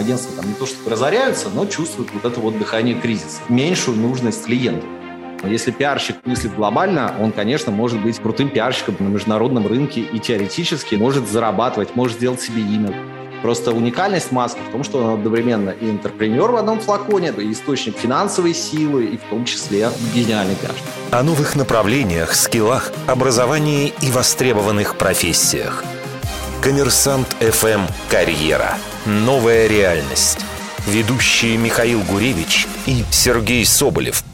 [0.00, 4.44] агентства там не то чтобы разоряются, но чувствуют вот это вот дыхание кризиса, меньшую нужность
[4.44, 4.88] клиентов.
[5.44, 10.94] Если пиарщик мыслит глобально, он, конечно, может быть крутым пиарщиком на международном рынке и теоретически
[10.94, 12.94] может зарабатывать, может сделать себе имя.
[13.42, 17.96] Просто уникальность Маска в том, что он одновременно и интерпренер в одном флаконе, и источник
[17.96, 20.84] финансовой силы, и в том числе гениальный пиарщик.
[21.10, 25.84] О новых направлениях, скиллах, образовании и востребованных профессиях.
[26.62, 28.76] Коммерсант ФМ «Карьера».
[29.04, 30.38] Новая реальность.
[30.86, 34.22] Ведущие Михаил Гуревич и Сергей Соболев–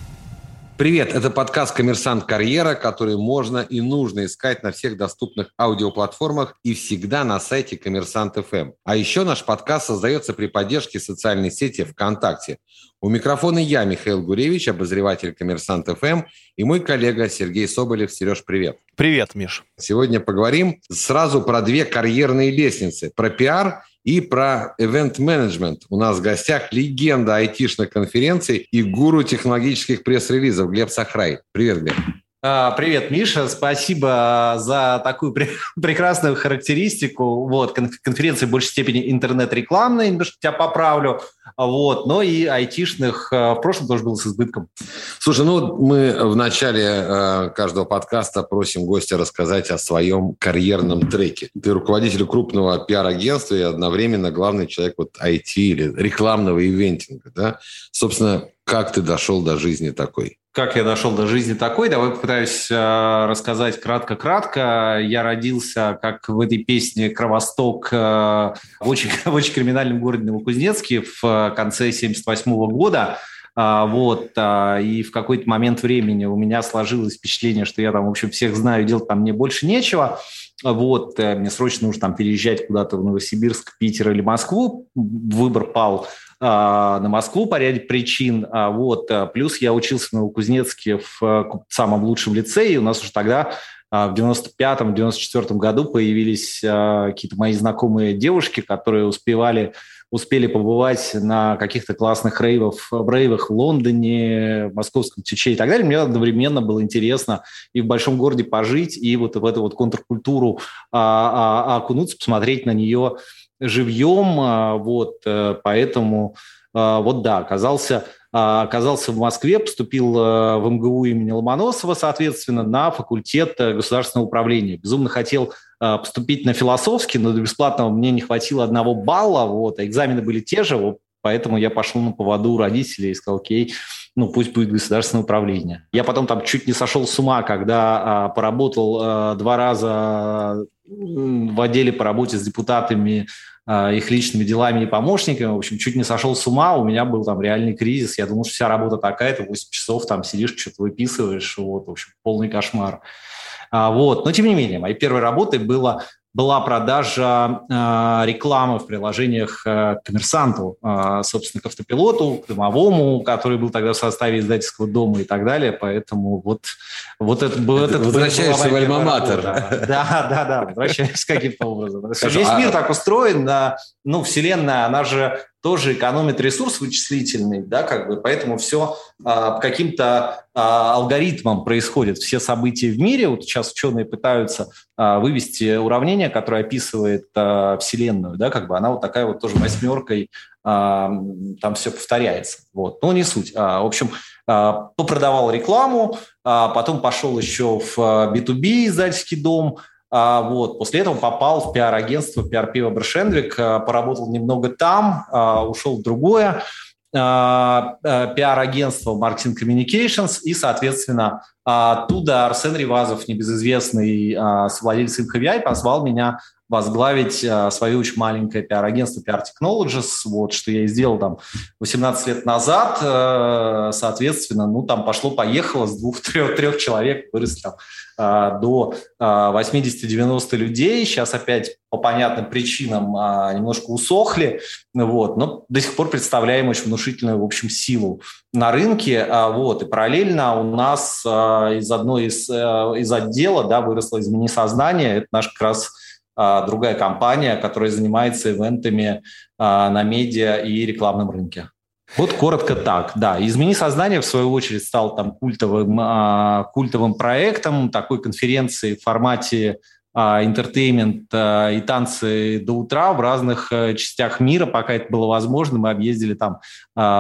[0.79, 6.73] Привет, это подкаст «Коммерсант Карьера», который можно и нужно искать на всех доступных аудиоплатформах и
[6.73, 8.75] всегда на сайте «Коммерсант ФМ».
[8.85, 12.59] А еще наш подкаст создается при поддержке социальной сети ВКонтакте.
[13.01, 16.21] У микрофона я, Михаил Гуревич, обозреватель «Коммерсант ФМ»,
[16.57, 18.13] и мой коллега Сергей Соболев.
[18.13, 18.79] Сереж, привет.
[18.95, 19.65] Привет, Миш.
[19.77, 25.83] Сегодня поговорим сразу про две карьерные лестницы, про пиар и про event-менеджмент.
[25.91, 31.41] У нас в гостях легенда айтишных конференций и гуру технологических пресс-релизов Глеб Сахрай.
[31.53, 31.95] Привет, Глеб.
[32.43, 33.49] А, привет, Миша.
[33.49, 35.35] Спасибо за такую
[35.83, 37.47] прекрасную характеристику.
[37.49, 41.21] Вот, конференция в большей степени интернет-рекламная, немножко тебя поправлю.
[41.59, 44.69] Вот, но и айтишных а, в прошлом тоже было с избытком.
[45.19, 51.51] Слушай, ну мы в начале э, каждого подкаста просим гостя рассказать о своем карьерном треке.
[51.61, 57.59] Ты руководитель крупного пиар-агентства и одновременно главный человек вот IT или рекламного ивентинга, да?
[57.91, 60.38] Собственно, как ты дошел до жизни такой?
[60.53, 61.89] Как я дошел до жизни такой.
[61.89, 64.99] Давай попытаюсь э, рассказать кратко-кратко.
[65.01, 71.03] Я родился, как в этой песне «Кровосток» э, в, очень, в очень криминальном городе Новокузнецке
[71.03, 73.19] в э, конце 78 года.
[73.55, 78.07] А, вот, а, и в какой-то момент времени у меня сложилось впечатление, что я там,
[78.07, 80.21] в общем, всех знаю, делать там мне больше нечего.
[80.63, 84.89] Вот, мне срочно нужно там переезжать куда-то в Новосибирск, Питер или Москву.
[84.95, 86.07] Выбор пал
[86.41, 88.47] на Москву по ряде причин.
[88.51, 89.11] А, вот.
[89.11, 93.53] А, плюс я учился в Новокузнецке в самом лучшем лицее, и у нас уже тогда
[93.91, 99.73] в 95-94 году появились какие-то мои знакомые девушки, которые успевали
[100.11, 105.87] успели побывать на каких-то классных рейвах, рейвах в Лондоне, в Московском Тюче и так далее.
[105.87, 107.43] Мне одновременно было интересно
[107.75, 112.65] и в большом городе пожить, и вот в эту вот контркультуру а, а, окунуться, посмотреть
[112.65, 113.17] на нее
[113.61, 116.37] живьем, а, вот, э, поэтому
[116.75, 122.91] а, вот да, оказался, а, оказался в Москве, поступил в МГУ имени Ломоносова, соответственно, на
[122.91, 124.77] факультет э, государственного управления.
[124.77, 129.87] Безумно хотел поступить на философский, но до бесплатного мне не хватило одного балла, вот, а
[129.87, 133.73] экзамены были те же, вот, поэтому я пошел на поводу родителей и сказал, окей,
[134.19, 135.87] ну пусть будет государственное управление.
[135.93, 141.61] Я потом там чуть не сошел с ума, когда а, поработал а, два раза в
[141.61, 143.29] отделе по работе с депутатами,
[143.65, 145.53] а, их личными делами и помощниками.
[145.53, 148.19] В общем, чуть не сошел с ума, у меня был там реальный кризис.
[148.19, 151.57] Я думал, что вся работа такая, ты 8 часов там сидишь, что-то выписываешь.
[151.57, 153.03] Вот, в общем, полный кошмар.
[153.71, 154.25] А, вот.
[154.25, 156.03] Но, тем не менее, моей первой работой было
[156.39, 163.59] была продажа э, рекламы в приложениях э, коммерсанту, э, собственно, к автопилоту, к домовому, который
[163.59, 165.73] был тогда в составе издательского дома и так далее.
[165.73, 166.61] Поэтому вот,
[167.19, 167.79] вот это был...
[167.79, 169.43] Это возвращаешься в альма-матер.
[169.43, 172.09] Да, да, да, возвращаюсь каким-то образом.
[172.09, 172.57] Весь а...
[172.57, 173.51] мир так устроен,
[174.05, 180.47] ну, Вселенная, она же тоже экономит ресурс вычислительный, да, как бы, поэтому все а, каким-то
[180.55, 183.29] а, алгоритмом происходит, все события в мире.
[183.29, 188.93] Вот сейчас ученые пытаются а, вывести уравнение, которое описывает а, Вселенную, да, как бы она
[188.93, 190.31] вот такая вот тоже восьмеркой,
[190.65, 191.11] а,
[191.61, 192.61] там все повторяется.
[192.73, 193.53] Вот, но не суть.
[193.55, 194.11] А, в общем,
[194.47, 199.77] а, попродавал рекламу, а потом пошел еще в B2B издательский дом,
[200.11, 200.79] а, вот.
[200.79, 206.63] После этого попал в пиар-агентство Weber Шендрик, а, поработал немного там, а, ушел в другое
[207.11, 214.37] пиар-агентство Marketing Communications, и, соответственно, оттуда Арсен Ривазов, небезызвестный
[214.83, 220.85] владелец InHVI, позвал меня возглавить а, свое очень маленькое пиар-агентство PR Technologies, вот, что я
[220.85, 221.39] и сделал там
[221.81, 227.75] 18 лет назад, э, соответственно, ну, там пошло-поехало, с двух-трех человек выросли там
[228.19, 233.13] а, до 80-90 а, людей, сейчас опять по понятным причинам
[233.55, 234.61] немножко усохли,
[234.93, 238.21] вот, но до сих пор представляем очень внушительную, в общем, силу
[238.53, 242.55] на рынке, вот, и параллельно у нас из одной из, э,
[242.99, 246.08] из отдела, да, выросло измени сознание, это наш как раз а,
[246.39, 249.23] другая компания, которая занимается ивентами
[249.59, 251.71] а, на медиа и рекламном рынке.
[252.17, 253.45] Вот коротко так, да.
[253.45, 259.79] «Измени сознание», в свою очередь, стал там культовым, а, культовым проектом такой конференции в формате
[260.15, 265.79] entertainment и танцы до утра в разных частях мира, пока это было возможно.
[265.79, 266.59] Мы объездили там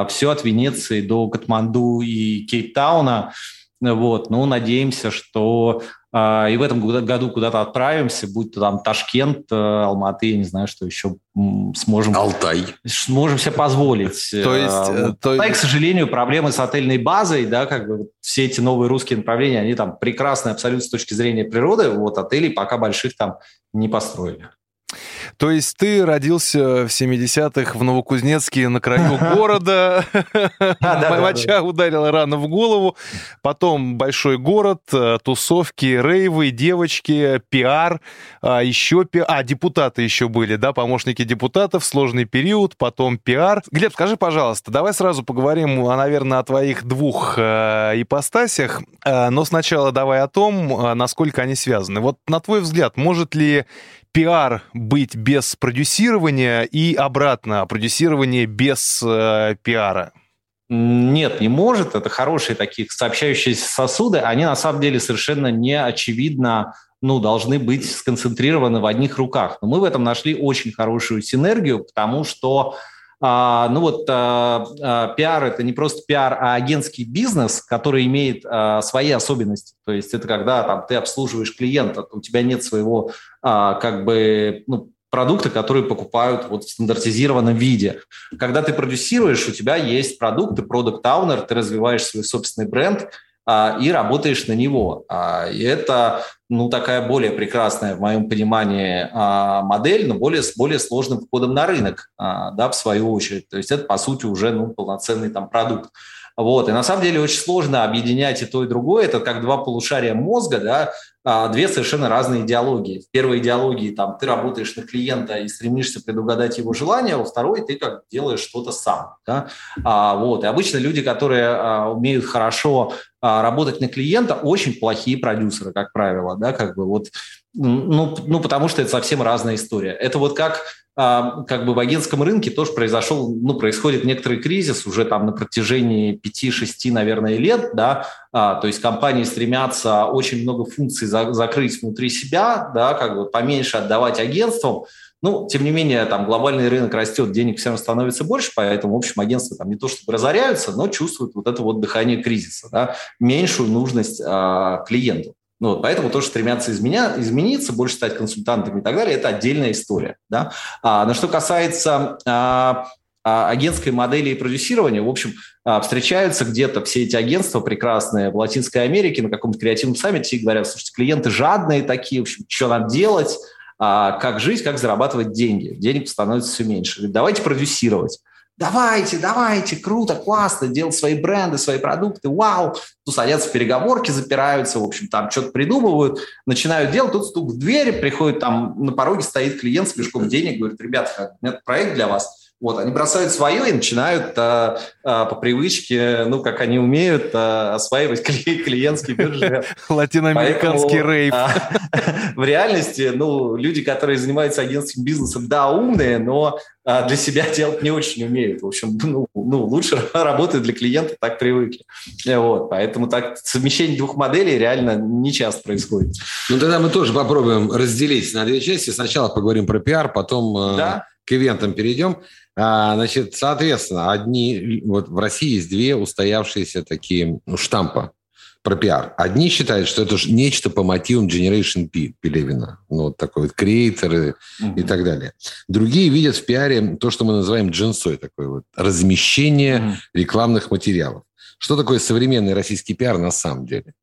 [0.08, 3.34] все от Венеции до Катманду и Кейптауна.
[3.80, 9.52] Вот, ну, надеемся, что а, и в этом году куда-то отправимся, будь то там Ташкент,
[9.52, 11.16] э, Алматы, я не знаю, что еще
[11.74, 12.16] сможем...
[12.16, 12.64] Алтай.
[12.86, 14.30] Сможем себе позволить.
[14.30, 14.88] То есть...
[14.88, 15.32] Э, то...
[15.32, 19.60] Алтай, к сожалению, проблемы с отельной базой, да, как бы все эти новые русские направления,
[19.60, 23.36] они там прекрасны абсолютно с точки зрения природы, вот отелей пока больших там
[23.74, 24.48] не построили.
[25.38, 30.04] То есть ты родился в 70-х в Новокузнецке на краю города,
[30.80, 32.96] моча ударила рано в голову,
[33.40, 38.00] потом большой город, э, тусовки, рейвы, девочки, пиар,
[38.42, 43.62] а еще пиар, а, депутаты еще были, да, помощники депутатов, сложный период, потом пиар.
[43.70, 49.92] Глеб, скажи, пожалуйста, давай сразу поговорим, наверное, о твоих двух э, ипостасях, э, но сначала
[49.92, 52.00] давай о том, насколько они связаны.
[52.00, 53.66] Вот на твой взгляд, может ли
[54.12, 60.12] пиар быть без продюсирования и обратно, продюсирование без э, пиара?
[60.68, 61.94] Нет, не может.
[61.94, 64.18] Это хорошие такие сообщающиеся сосуды.
[64.18, 69.58] Они на самом деле совершенно не очевидно ну, должны быть сконцентрированы в одних руках.
[69.62, 72.76] Но мы в этом нашли очень хорошую синергию, потому что
[73.20, 78.44] а, ну вот а, а, пиар– это не просто пиар, а агентский бизнес, который имеет
[78.46, 79.74] а, свои особенности.
[79.84, 83.10] То есть это когда там, ты обслуживаешь клиента, у тебя нет своего
[83.42, 88.00] а, как бы ну, продукта, которые покупают вот в стандартизированном виде.
[88.38, 93.08] Когда ты продюсируешь, у тебя есть продукты, продукт аунер ты развиваешь свой собственный бренд–
[93.80, 95.04] и работаешь на него.
[95.08, 100.54] А, и это ну, такая более прекрасная, в моем понимании, а, модель, но более, с
[100.54, 103.48] более сложным входом на рынок, да, в свою очередь.
[103.48, 105.90] То есть это, по сути, уже ну, полноценный там продукт.
[106.38, 106.68] Вот.
[106.68, 109.06] И на самом деле очень сложно объединять и то, и другое.
[109.06, 110.92] Это как два полушария мозга, да,
[111.24, 113.00] а, две совершенно разные идеологии.
[113.00, 117.66] В первой идеологии там, ты работаешь на клиента и стремишься предугадать его желания, во второй
[117.66, 119.16] ты как делаешь что-то сам.
[119.26, 119.48] Да?
[119.84, 120.44] А, вот.
[120.44, 125.92] И обычно люди, которые а, умеют хорошо а, работать на клиента, очень плохие продюсеры, как
[125.92, 126.36] правило.
[126.36, 126.52] Да?
[126.52, 127.08] Как бы вот,
[127.52, 129.90] ну, ну, потому что это совсем разная история.
[129.90, 130.62] Это вот как
[130.98, 136.18] как бы в агентском рынке тоже произошел, ну, происходит некоторый кризис уже там на протяжении
[136.18, 142.10] 5-6, наверное, лет, да, а, то есть компании стремятся очень много функций за, закрыть внутри
[142.10, 144.86] себя, да, как бы поменьше отдавать агентствам,
[145.22, 149.20] ну, тем не менее, там глобальный рынок растет, денег всем становится больше, поэтому, в общем,
[149.20, 153.68] агентства там не то чтобы разоряются, но чувствуют вот это вот дыхание кризиса, да, меньшую
[153.68, 155.34] нужность а, клиентов.
[155.60, 159.16] Ну, вот, поэтому тоже стремятся изменя, измениться, больше стать консультантами и так далее.
[159.16, 160.16] Это отдельная история.
[160.28, 160.52] Да?
[160.82, 162.88] А, но что касается а,
[163.24, 165.34] а, агентской модели и продюсирования, в общем,
[165.64, 170.42] а, встречаются где-то все эти агентства прекрасные в Латинской Америке на каком-то креативном саммите и
[170.42, 173.36] говорят, слушайте, клиенты жадные такие, в общем, что надо делать,
[173.78, 175.74] а, как жить, как зарабатывать деньги.
[175.74, 177.00] Денег становится все меньше.
[177.00, 178.20] Говорят, давайте продюсировать
[178.58, 182.76] давайте, давайте, круто, классно, делать свои бренды, свои продукты, вау.
[183.04, 187.58] Тут садятся в переговорки, запираются, в общем, там что-то придумывают, начинают делать, тут стук в
[187.58, 191.94] двери, приходит там, на пороге стоит клиент с мешком денег, говорит, ребята, у меня проект
[191.94, 196.80] для вас, вот, они бросают свое и начинают а, а, по привычке, ну, как они
[196.80, 199.64] умеют, а, осваивать клиентский бюджет.
[199.88, 201.34] Латиноамериканский рейв.
[201.34, 201.52] А,
[202.34, 207.80] в реальности, ну, люди, которые занимаются агентским бизнесом, да, умные, но а, для себя делать
[207.84, 208.62] не очень умеют.
[208.62, 211.84] В общем, ну, ну лучше работают для клиента, так привыкли.
[212.26, 216.16] Вот, поэтому так совмещение двух моделей реально не часто происходит.
[216.50, 218.90] Ну, тогда мы тоже попробуем разделить на две части.
[218.90, 221.06] Сначала поговорим про пиар, потом да?
[221.24, 222.16] к ивентам перейдем.
[222.60, 228.10] А, значит, соответственно, одни, вот в России есть две устоявшиеся такие ну, штампа
[228.62, 229.14] про пиар.
[229.16, 232.80] Одни считают, что это нечто по мотивам Generation P Пелевина.
[232.90, 234.80] Ну, вот такой вот креаторы mm-hmm.
[234.80, 235.34] и так далее.
[235.68, 239.94] Другие видят в пиаре то, что мы называем джинсой, такое вот размещение mm-hmm.
[240.14, 241.22] рекламных материалов.
[241.58, 243.94] Что такое современный российский пиар на самом деле?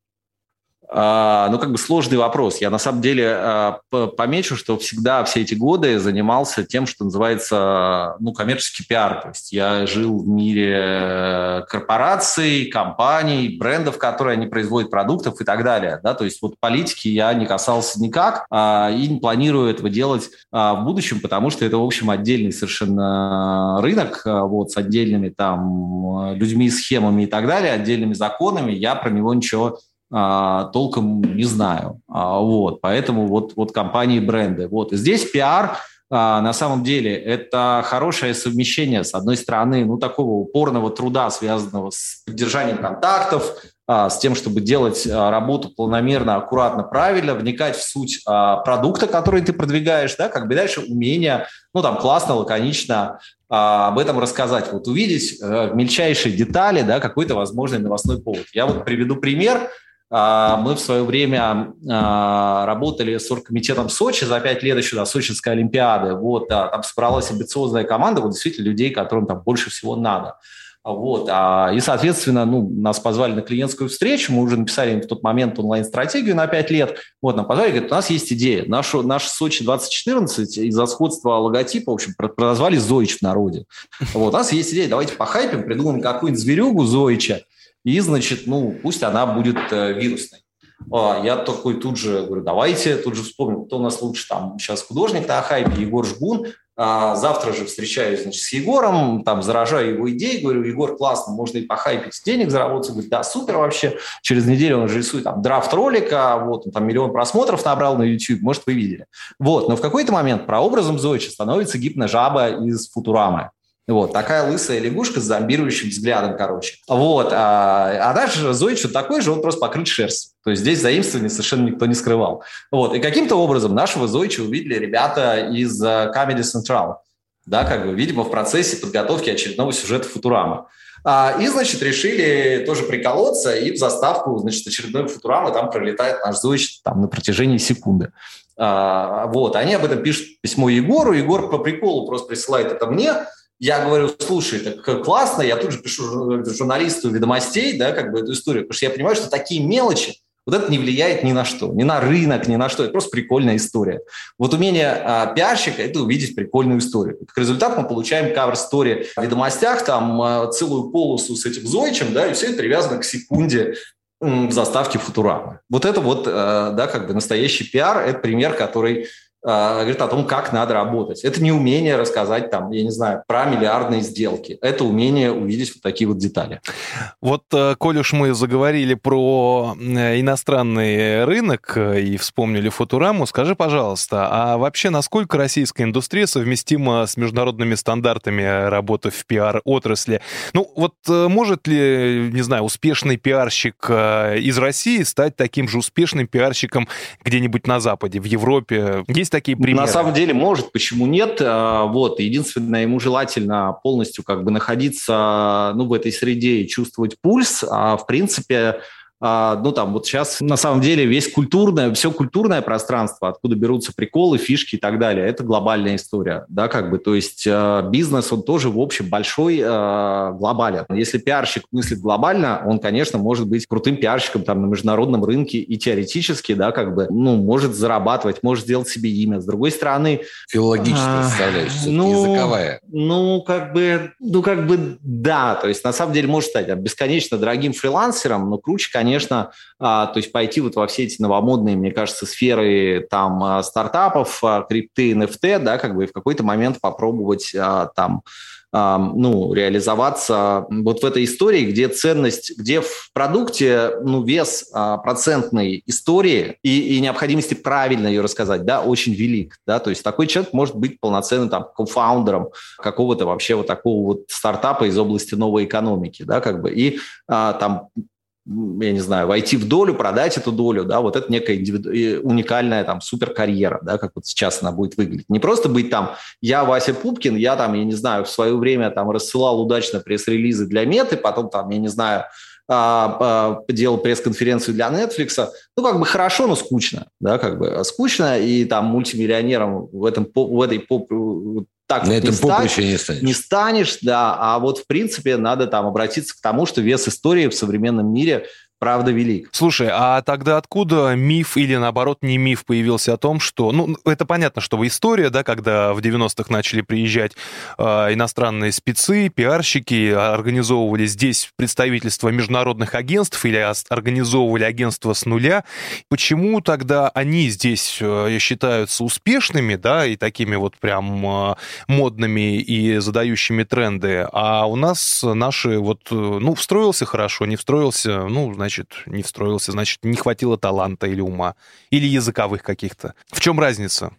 [0.88, 2.58] А, ну, как бы сложный вопрос.
[2.58, 8.16] Я на самом деле а, помечу, что всегда все эти годы занимался тем, что называется
[8.20, 9.22] ну, коммерческий пиар.
[9.22, 15.44] То есть я жил в мире э, корпораций, компаний, брендов, которые они производят продуктов и
[15.44, 16.00] так далее.
[16.02, 16.14] Да?
[16.14, 20.82] То есть вот политики я не касался никак а, и не планирую этого делать в
[20.84, 27.24] будущем, потому что это, в общем, отдельный совершенно рынок вот, с отдельными там людьми, схемами
[27.24, 28.72] и так далее, отдельными законами.
[28.72, 29.78] Я про него ничего
[30.10, 32.00] толком не знаю.
[32.08, 34.68] А, вот, поэтому вот, вот компании, бренды.
[34.68, 34.92] Вот.
[34.92, 40.90] Здесь пиар а, на самом деле это хорошее совмещение, с одной стороны, ну, такого упорного
[40.90, 43.56] труда, связанного с поддержанием контактов,
[43.88, 49.08] а, с тем, чтобы делать а, работу планомерно, аккуратно, правильно, вникать в суть а, продукта,
[49.08, 54.72] который ты продвигаешь, да, как бы дальше умение, ну, там, классно, лаконично об этом рассказать,
[54.72, 58.46] вот увидеть э, мельчайшие детали, да, какой-то возможный новостной повод.
[58.52, 59.70] Я вот приведу пример.
[60.08, 66.14] Мы в свое время работали с оргкомитетом Сочи за пять лет еще до Сочинской Олимпиады.
[66.14, 70.36] Вот, там собралась амбициозная команда, вот действительно людей, которым там больше всего надо.
[70.86, 71.28] Вот.
[71.28, 75.20] А, и, соответственно, ну, нас позвали на клиентскую встречу, мы уже написали им в тот
[75.24, 76.98] момент онлайн-стратегию на 5 лет.
[77.20, 78.64] Вот, нам позвали, говорят, у нас есть идея.
[78.68, 83.64] Нашу, наш Сочи 2014 из-за сходства логотипа, в общем, прозвали Зоич в народе.
[84.14, 87.40] Вот, у нас есть идея, давайте похайпим, придумаем какую-нибудь зверюгу Зоича,
[87.86, 90.40] и, значит, ну, пусть она будет э, вирусной.
[90.92, 94.58] А, я такой тут же говорю, давайте, тут же вспомнил, кто у нас лучше там
[94.58, 99.94] сейчас художник на хайпе, Егор Жгун, а завтра же встречаюсь значит, с Егором, там заражаю
[99.94, 102.90] его идеи, говорю, Егор, классно, можно и похайпить, денег заработать.
[102.90, 103.96] Говорит, да, супер вообще.
[104.20, 108.02] Через неделю он же рисует там драфт ролика, вот, он там миллион просмотров набрал на
[108.02, 109.06] YouTube, может, вы видели.
[109.38, 113.50] Вот, но в какой-то момент прообразом Зойча становится гипножаба из Футурамы.
[113.88, 116.74] Вот, такая лысая лягушка с зомбирующим взглядом, короче.
[116.88, 120.32] Вот, а, а дальше Зойчу такой же, он просто покрыт шерстью.
[120.42, 122.42] То есть здесь заимствование совершенно никто не скрывал.
[122.72, 126.96] Вот, и каким-то образом нашего Зойча увидели ребята из uh, Comedy Central.
[127.46, 130.66] Да, как бы, видимо, в процессе подготовки очередного сюжета Футурама.
[131.04, 136.38] А, и, значит, решили тоже приколоться, и в заставку, значит, очередной Футурамы там пролетает наш
[136.38, 138.10] Зойч там на протяжении секунды.
[138.56, 143.12] А, вот, они об этом пишут письмо Егору, Егор по приколу просто присылает это мне,
[143.58, 146.04] я говорю, слушай, так классно, я тут же пишу
[146.44, 150.54] журналисту ведомостей, да, как бы эту историю, потому что я понимаю, что такие мелочи, вот
[150.54, 152.84] это не влияет ни на что, ни на рынок, ни на что.
[152.84, 154.00] Это просто прикольная история.
[154.38, 157.18] Вот умение а, пиарщика– это увидеть прикольную историю.
[157.26, 162.28] Как результат мы получаем кавер-стори в ведомостях, там а, целую полосу с этим Зойчем, да,
[162.28, 163.74] и все это привязано к секунде
[164.20, 165.58] в заставке Футурамы.
[165.68, 169.08] Вот это вот, а, да, как бы настоящий пиар– это пример, который
[169.46, 171.24] говорит о том, как надо работать.
[171.24, 174.58] Это не умение рассказать там, я не знаю, про миллиардные сделки.
[174.60, 176.60] Это умение увидеть вот такие вот детали.
[177.20, 183.54] Вот, э, коль уж мы заговорили про э, иностранный рынок э, и вспомнили Футураму, скажи,
[183.54, 190.20] пожалуйста, а вообще насколько российская индустрия совместима с международными стандартами работы в пиар-отрасли?
[190.54, 196.88] Ну, вот может ли, не знаю, успешный пиарщик из России стать таким же успешным пиарщиком
[197.24, 199.04] где-нибудь на Западе, в Европе?
[199.08, 199.86] Есть такие примеры?
[199.86, 201.38] На самом деле может, почему нет?
[201.40, 207.20] А, вот, единственное, ему желательно полностью как бы находиться ну, в этой среде и чувствовать
[207.20, 208.80] пульс, а в принципе
[209.62, 214.38] ну, там, вот сейчас, на самом деле, весь культурное, все культурное пространство, откуда берутся приколы,
[214.38, 218.42] фишки и так далее, это глобальная история, да, как бы, то есть э, бизнес, он
[218.42, 220.84] тоже, в общем, большой, э, глобален.
[220.90, 225.76] Если пиарщик мыслит глобально, он, конечно, может быть крутым пиарщиком там на международном рынке и
[225.76, 229.40] теоретически, да, как бы, ну, может зарабатывать, может сделать себе имя.
[229.40, 230.22] С другой стороны...
[230.48, 232.80] Филологическая а, составляющая, ну, языковая.
[232.88, 237.38] Ну, как бы, ну, как бы, да, то есть, на самом деле, может стать бесконечно
[237.38, 241.76] дорогим фрилансером, но круче, конечно, конечно, а, то есть пойти вот во все эти новомодные,
[241.76, 246.42] мне кажется, сферы там а, стартапов, а, крипты, NFT, да, как бы и в какой-то
[246.42, 247.54] момент попробовать
[247.94, 248.22] там
[248.72, 256.58] ну, реализоваться вот в этой истории, где ценность, где в продукте ну, вес процентной истории
[256.62, 260.76] и, и необходимости правильно ее рассказать, да, очень велик, да, то есть такой человек может
[260.76, 266.40] быть полноценным там кофаундером какого-то вообще вот такого вот стартапа из области новой экономики, да,
[266.40, 267.88] как бы, и там
[268.46, 271.90] я не знаю, войти в долю, продать эту долю, да, вот это некая индивиду...
[272.26, 275.26] уникальная там суперкарьера, да, как вот сейчас она будет выглядеть.
[275.28, 278.90] Не просто быть там, я Вася Пупкин, я там, я не знаю, в свое время
[278.90, 282.24] там рассылал удачно пресс-релизы для Меты, потом там, я не знаю,
[282.68, 285.48] а, а, делал пресс-конференцию для Netflix.
[285.76, 290.26] Ну, как бы хорошо, но скучно, да, как бы скучно, и там мультимиллионером в, этом,
[290.34, 291.10] в этой поп,
[291.86, 293.22] так На этом поприще не станешь.
[293.22, 294.36] Не станешь, да.
[294.38, 298.46] А вот, в принципе, надо там обратиться к тому, что вес истории в современном мире
[298.78, 299.48] правда велик.
[299.52, 303.72] Слушай, а тогда откуда миф или, наоборот, не миф появился о том, что...
[303.72, 307.32] Ну, это понятно, что история, да, когда в 90-х начали приезжать
[307.78, 315.64] э, иностранные спецы, пиарщики, организовывали здесь представительства международных агентств или организовывали агентство с нуля.
[316.08, 321.54] Почему тогда они здесь э, считаются успешными, да, и такими вот прям э,
[321.88, 328.26] модными и задающими тренды, а у нас наши вот, э, ну, встроился хорошо, не встроился,
[328.28, 328.65] ну, значит,
[329.06, 331.54] не встроился, значит, не хватило таланта или ума,
[331.90, 333.14] или языковых каких-то.
[333.30, 334.12] В чем разница?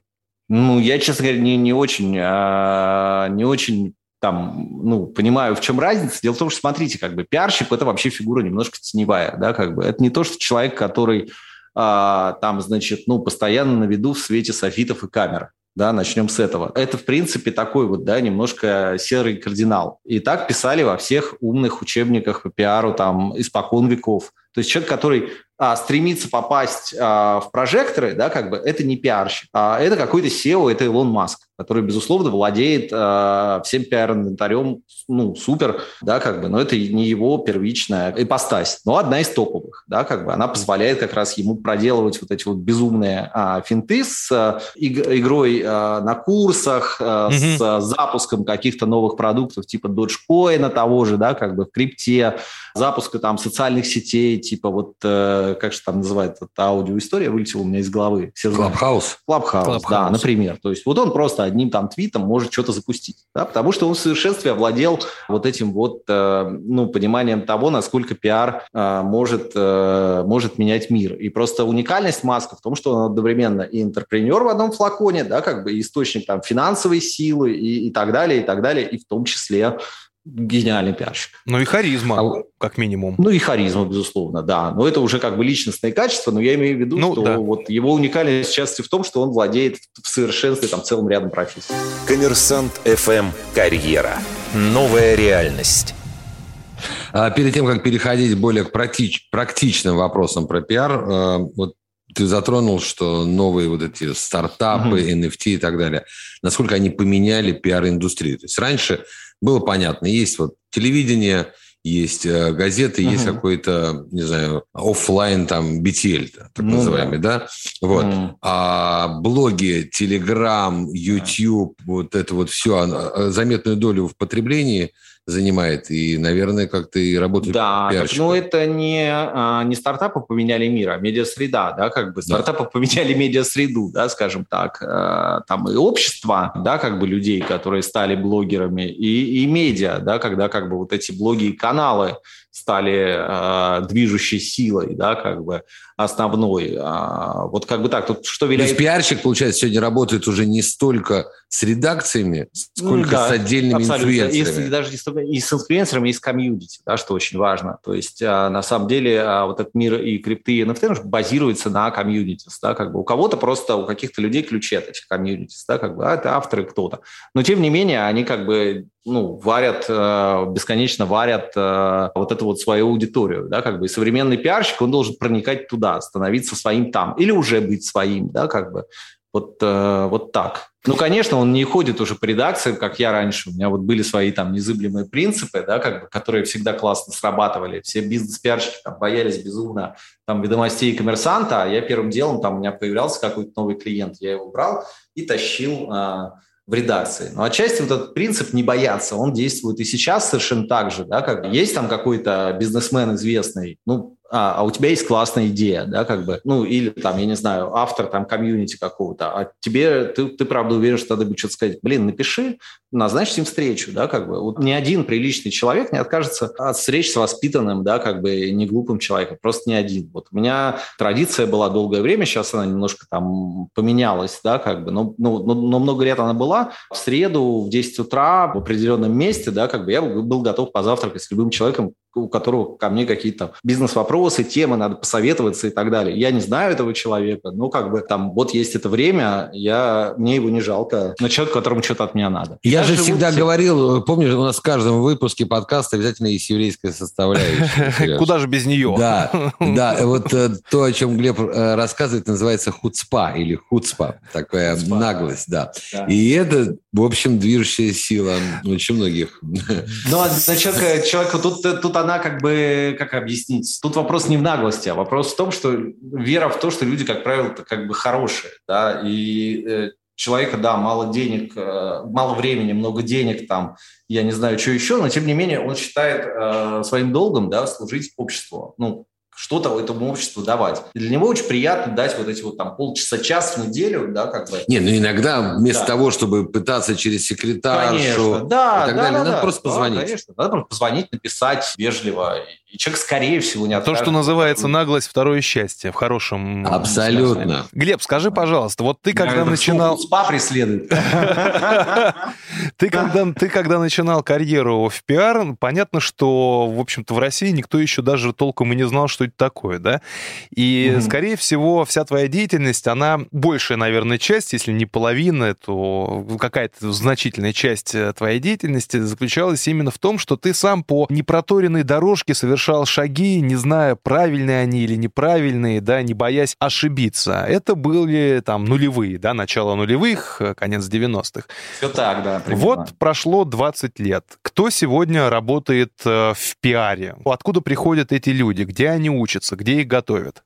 [0.49, 5.79] Ну, я, честно говоря, не, не очень, а, не очень там, ну, понимаю, в чем
[5.79, 6.19] разница.
[6.21, 9.75] Дело в том, что, смотрите, как бы пиарщик– это вообще фигура немножко теневая, да, как
[9.75, 9.83] бы.
[9.83, 11.31] Это не то, что человек, который
[11.75, 16.39] а, там, значит, ну, постоянно на виду в свете софитов и камер да, начнем с
[16.39, 16.71] этого.
[16.73, 19.99] Это, в принципе, такой вот, да, немножко серый кардинал.
[20.05, 24.33] И так писали во всех умных учебниках по пиару там испокон веков.
[24.57, 28.95] То есть человек, который а, стремится попасть а, в прожекторы, да, как бы это не
[28.95, 35.35] пиарщик, а это какой-то SEO, это Илон Маск, который, безусловно, владеет а, всем пиар-инвентарем, ну,
[35.35, 40.03] супер, да, как бы, но это не его первичная ипостась, но одна из топовых, да,
[40.03, 44.31] как бы, она позволяет как раз ему проделывать вот эти вот безумные а, финты с
[44.31, 47.81] а, игрой а, на курсах, а, mm-hmm.
[47.81, 52.37] с запуском каких-то новых продуктов типа Dogecoin того же, да, как бы в крипте,
[52.75, 57.65] запуска там социальных сетей, типа вот э, как же там называется эта аудиоистория, вылетела у
[57.65, 58.31] меня из головы.
[58.41, 59.19] Clubhouse?
[59.25, 60.57] Clubhouse, да, например.
[60.61, 63.95] То есть вот он просто одним там твитом может что-то запустить, да, потому что он
[63.95, 70.23] в совершенстве овладел вот этим вот, э, ну, пониманием того, насколько пиар э, может, э,
[70.25, 71.15] может менять мир.
[71.15, 75.41] И просто уникальность Маска в том, что он одновременно и entrepreneur в одном флаконе, да,
[75.41, 79.05] как бы источник там финансовой силы и, и так далее, и так далее, и в
[79.05, 79.77] том числе
[80.35, 81.31] гениальный пиарщик.
[81.45, 83.15] Ну и харизма, а, как минимум.
[83.17, 84.71] Ну и харизма, безусловно, да.
[84.71, 87.37] Но это уже как бы личностные качества, но я имею в виду, ну, что да.
[87.37, 91.73] вот его уникальность части в том, что он владеет в совершенстве там целым рядом профессий.
[92.05, 94.17] Коммерсант FM «Карьера».
[94.53, 95.93] Новая реальность.
[97.11, 101.73] А перед тем, как переходить более к практич, практичным вопросам про пиар, э, вот
[102.13, 105.27] ты затронул, что новые вот эти стартапы, uh-huh.
[105.27, 106.05] NFT и так далее,
[106.41, 108.39] насколько они поменяли пиар-индустрию.
[108.39, 109.03] То есть раньше
[109.41, 111.53] было понятно, есть вот телевидение,
[111.83, 113.11] есть э, газеты, uh-huh.
[113.11, 117.47] есть какой-то, не знаю, офлайн там BTL, так ну, называемый, да, да?
[117.81, 118.05] вот.
[118.05, 118.35] Uh-huh.
[118.41, 121.85] А блоги, Telegram, YouTube, uh-huh.
[121.85, 124.91] вот это вот все, э, заметную долю в потреблении–
[125.27, 130.67] занимает, и, наверное, как-то и работает Да, так, ну это не, а, не стартапы поменяли
[130.69, 132.69] мир, а медиасреда, да, как бы стартапы да.
[132.69, 138.15] поменяли медиасреду, да, скажем так, э, там и общество, да, как бы людей, которые стали
[138.15, 142.15] блогерами, и, и медиа, да, когда как бы вот эти блоги и каналы
[142.57, 145.63] стали э, движущей силой, да, как бы
[145.95, 146.77] основной.
[146.79, 148.61] А, вот как бы так, тут что виляет...
[148.61, 153.81] То есть пиарщик, получается, сегодня работает уже не столько с редакциями, сколько да, с отдельными
[153.81, 154.11] абсолютно.
[154.11, 154.67] инфлюенсерами.
[154.67, 157.77] И, даже не столько и с инфлюенсерами, и с комьюнити, да, что очень важно.
[157.83, 161.69] То есть а, на самом деле а, вот этот мир и крипты, и NFT базируется
[161.69, 165.55] на комьюнити, да, как бы у кого-то просто, у каких-то людей ключи от этих комьюнити,
[165.67, 167.01] да, как бы, а это авторы кто-то.
[167.33, 172.45] Но тем не менее, они как бы ну, варят, э, бесконечно варят э, вот эту
[172.45, 176.91] вот свою аудиторию, да, как бы, и современный пиарщик, он должен проникать туда, становиться своим
[176.91, 178.85] там, или уже быть своим, да, как бы,
[179.31, 180.67] вот, э, вот так.
[180.85, 183.49] Ну, конечно, он не ходит уже по редакциям, как я раньше.
[183.49, 187.81] У меня вот были свои там незыблемые принципы, да, как бы, которые всегда классно срабатывали.
[187.81, 192.59] Все бизнес-пиарщики там боялись безумно там ведомостей и коммерсанта, а я первым делом, там у
[192.59, 195.89] меня появлялся какой-то новый клиент, я его брал и тащил
[196.67, 197.31] в редакции.
[197.33, 201.21] Но отчасти вот этот принцип не бояться, он действует и сейчас совершенно так же, да,
[201.21, 206.03] как есть там какой-то бизнесмен известный, ну, а, а у тебя есть классная идея, да,
[206.03, 210.27] как бы, ну, или там, я не знаю, автор там комьюнити какого-то, а тебе, ты,
[210.27, 212.57] ты правда уверен, что надо будет что-то сказать, блин, напиши,
[212.91, 217.11] назначь им встречу, да, как бы, вот ни один приличный человек не откажется от встреч
[217.11, 220.09] с воспитанным, да, как бы, не глупым человеком, просто ни один.
[220.13, 224.91] Вот у меня традиция была долгое время, сейчас она немножко там поменялась, да, как бы,
[224.91, 229.51] но, но, но много лет она была, в среду в 10 утра в определенном месте,
[229.51, 233.53] да, как бы, я был готов позавтракать с любым человеком, у которого ко мне какие-то
[233.63, 236.17] бизнес-вопросы, темы, надо посоветоваться и так далее.
[236.17, 240.35] Я не знаю этого человека, но как бы там вот есть это время, я, мне
[240.35, 242.59] его не жалко, но человек, которому что-то от меня надо.
[242.63, 243.35] Я, я же всегда в...
[243.35, 248.17] говорил, помнишь, у нас в каждом выпуске подкаста обязательно есть еврейская составляющая.
[248.17, 248.95] Куда же без нее?
[248.97, 254.77] Да, да, вот э, то, о чем Глеб э, рассказывает, называется хуцпа или хуцпа, такая
[254.85, 255.71] наглость, да.
[256.07, 259.39] И это, в общем, движущая сила очень многих.
[259.41, 263.79] Ну, а человек, человек тут, тут она как бы, как объяснить?
[263.81, 267.03] Тут вопрос не в наглости, а вопрос в том, что вера в то, что люди,
[267.05, 272.71] как правило, как бы хорошие, да, и э, человека, да, мало денег, э, мало времени,
[272.71, 273.75] много денег там,
[274.07, 277.67] я не знаю, что еще, но тем не менее он считает э, своим долгом, да,
[277.67, 278.73] служить обществу.
[278.77, 279.05] Ну,
[279.37, 280.81] что-то этому обществу давать.
[280.95, 284.25] И для него очень приятно дать вот эти вот там полчаса, час в неделю, да,
[284.25, 284.63] как бы.
[284.67, 285.87] Не, ну иногда вместо да.
[285.87, 289.61] того, чтобы пытаться через секретаршу конечно, да, и так да, далее, да, надо да, просто
[289.63, 289.99] да, позвонить.
[290.05, 292.37] Конечно, надо просто позвонить, написать вежливо,
[292.69, 293.99] и человек, скорее всего, не откажет.
[293.99, 297.43] То, что называется наглость, второе счастье, в хорошем Абсолютно.
[297.43, 297.63] Смысле.
[297.71, 299.97] Глеб, скажи, пожалуйста, вот ты когда начинал...
[299.97, 300.91] СПА преследует.
[302.77, 307.79] Ты когда, ты когда начинал карьеру в пиар, понятно, что, в общем-то, в России никто
[307.79, 310.01] еще даже толком и не знал, что это такое, да?
[310.55, 316.91] И, скорее всего, вся твоя деятельность, она большая, наверное, часть, если не половина, то какая-то
[316.91, 322.33] значительная часть э, твоей деятельности заключалась именно в том, что ты сам по непроторенной дорожке
[322.57, 327.45] совершал шаги, не зная, правильные они или неправильные, да, не боясь ошибиться.
[327.47, 331.47] Это были там нулевые, да, начало нулевых, э, конец 90-х.
[331.77, 332.39] Все так, да.
[332.39, 332.65] Примерно.
[332.65, 334.25] Вот прошло 20 лет.
[334.41, 337.15] Кто сегодня работает э, в пиаре?
[337.25, 338.63] Откуда приходят эти люди?
[338.63, 339.55] Где они учатся?
[339.55, 340.43] Где их готовят?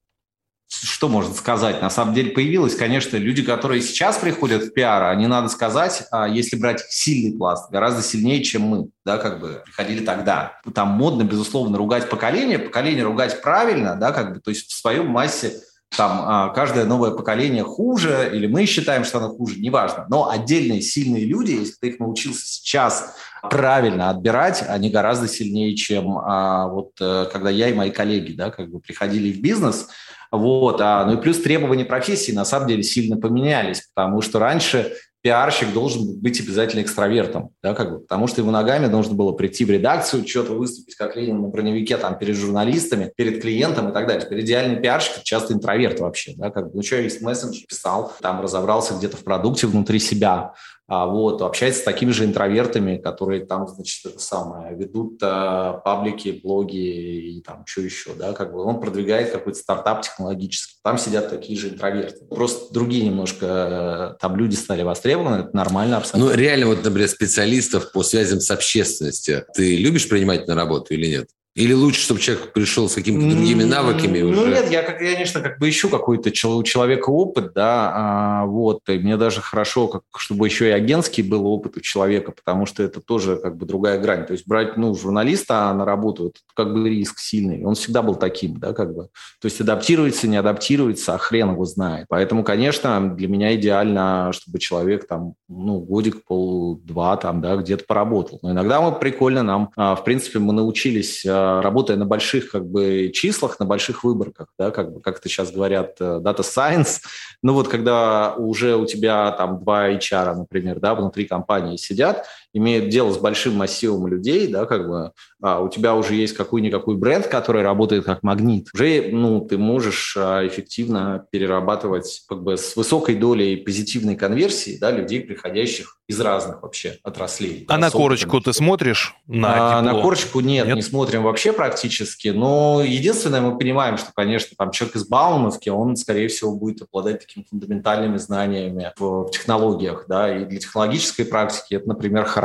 [0.72, 1.82] Что можно сказать?
[1.82, 6.28] На самом деле появилось, конечно, люди, которые сейчас приходят в пиар, они, надо сказать, а,
[6.28, 10.60] если брать сильный пласт, гораздо сильнее, чем мы, да, как бы приходили тогда.
[10.74, 15.08] Там модно, безусловно, ругать поколение, поколение ругать правильно, да, как бы, то есть в своем
[15.08, 15.62] массе
[15.96, 20.06] там а, каждое новое поколение хуже, или мы считаем, что оно хуже, неважно.
[20.10, 26.18] Но отдельные сильные люди, если ты их научился сейчас правильно отбирать, они гораздо сильнее, чем
[26.18, 29.90] а, вот э, когда я и мои коллеги, да, как бы приходили в бизнес,
[30.32, 34.94] вот, а, ну и плюс требования профессии на самом деле сильно поменялись, потому что раньше
[35.22, 39.66] пиарщик должен быть обязательно экстравертом, да, как бы, потому что ему ногами нужно было прийти
[39.66, 44.08] в редакцию, что-то выступить, как Ленин на броневике, там, перед журналистами, перед клиентом и так
[44.08, 44.26] далее.
[44.26, 48.42] Теперь идеальный пиарщик часто интроверт вообще, да, как бы, ну что, есть мессенджер, писал, там,
[48.42, 50.54] разобрался где-то в продукте внутри себя,
[50.94, 56.42] а, вот, общается с такими же интровертами, которые там, значит, это самое, ведут а, паблики,
[56.44, 60.76] блоги и там что еще, да, как бы он продвигает какой-то стартап технологический.
[60.84, 62.26] Там сидят такие же интроверты.
[62.26, 66.34] Просто другие немножко там люди стали востребованы, это нормально абсолютно.
[66.34, 69.46] Ну, реально, вот, например, специалистов по связям с общественностью.
[69.54, 71.30] Ты любишь принимать на работу или нет?
[71.54, 74.40] Или лучше, чтобы человек пришел с какими-то другими навыками ну, уже?
[74.40, 78.98] Ну нет, я, конечно, как бы ищу какой-то у человека опыт, да, а, вот, и
[78.98, 83.02] мне даже хорошо, как, чтобы еще и агентский был опыт у человека, потому что это
[83.02, 84.26] тоже как бы другая грань.
[84.26, 87.66] То есть брать, ну, журналиста на работу, это как бы риск сильный.
[87.66, 89.10] Он всегда был таким, да, как бы.
[89.42, 92.06] То есть адаптируется, не адаптируется, а хрен его знает.
[92.08, 98.40] Поэтому, конечно, для меня идеально, чтобы человек там, ну, годик, пол-два там, да, где-то поработал.
[98.42, 102.66] Но иногда мы прикольно, нам, а, в принципе, мы научились а, работая на больших как
[102.66, 107.02] бы числах, на больших выборках, да, как как это сейчас говорят, э, data science,
[107.42, 112.90] ну вот когда уже у тебя там два HR, например, да, внутри компании сидят, имеют
[112.90, 115.12] дело с большим массивом людей, да, как бы,
[115.42, 120.16] а у тебя уже есть какой-никакой бренд, который работает как магнит, уже, ну, ты можешь
[120.18, 126.62] а, эффективно перерабатывать как бы с высокой долей позитивной конверсии, да, людей, приходящих из разных
[126.62, 127.66] вообще отраслей.
[127.70, 129.16] А да, на корочку ты смотришь?
[129.28, 134.12] На, а, на корочку нет, нет, не смотрим вообще практически, но единственное, мы понимаем, что,
[134.14, 139.32] конечно, там человек из Баумовки, он, скорее всего, будет обладать такими фундаментальными знаниями в, в
[139.32, 142.41] технологиях, да, и для технологической практики это, например, хорошо,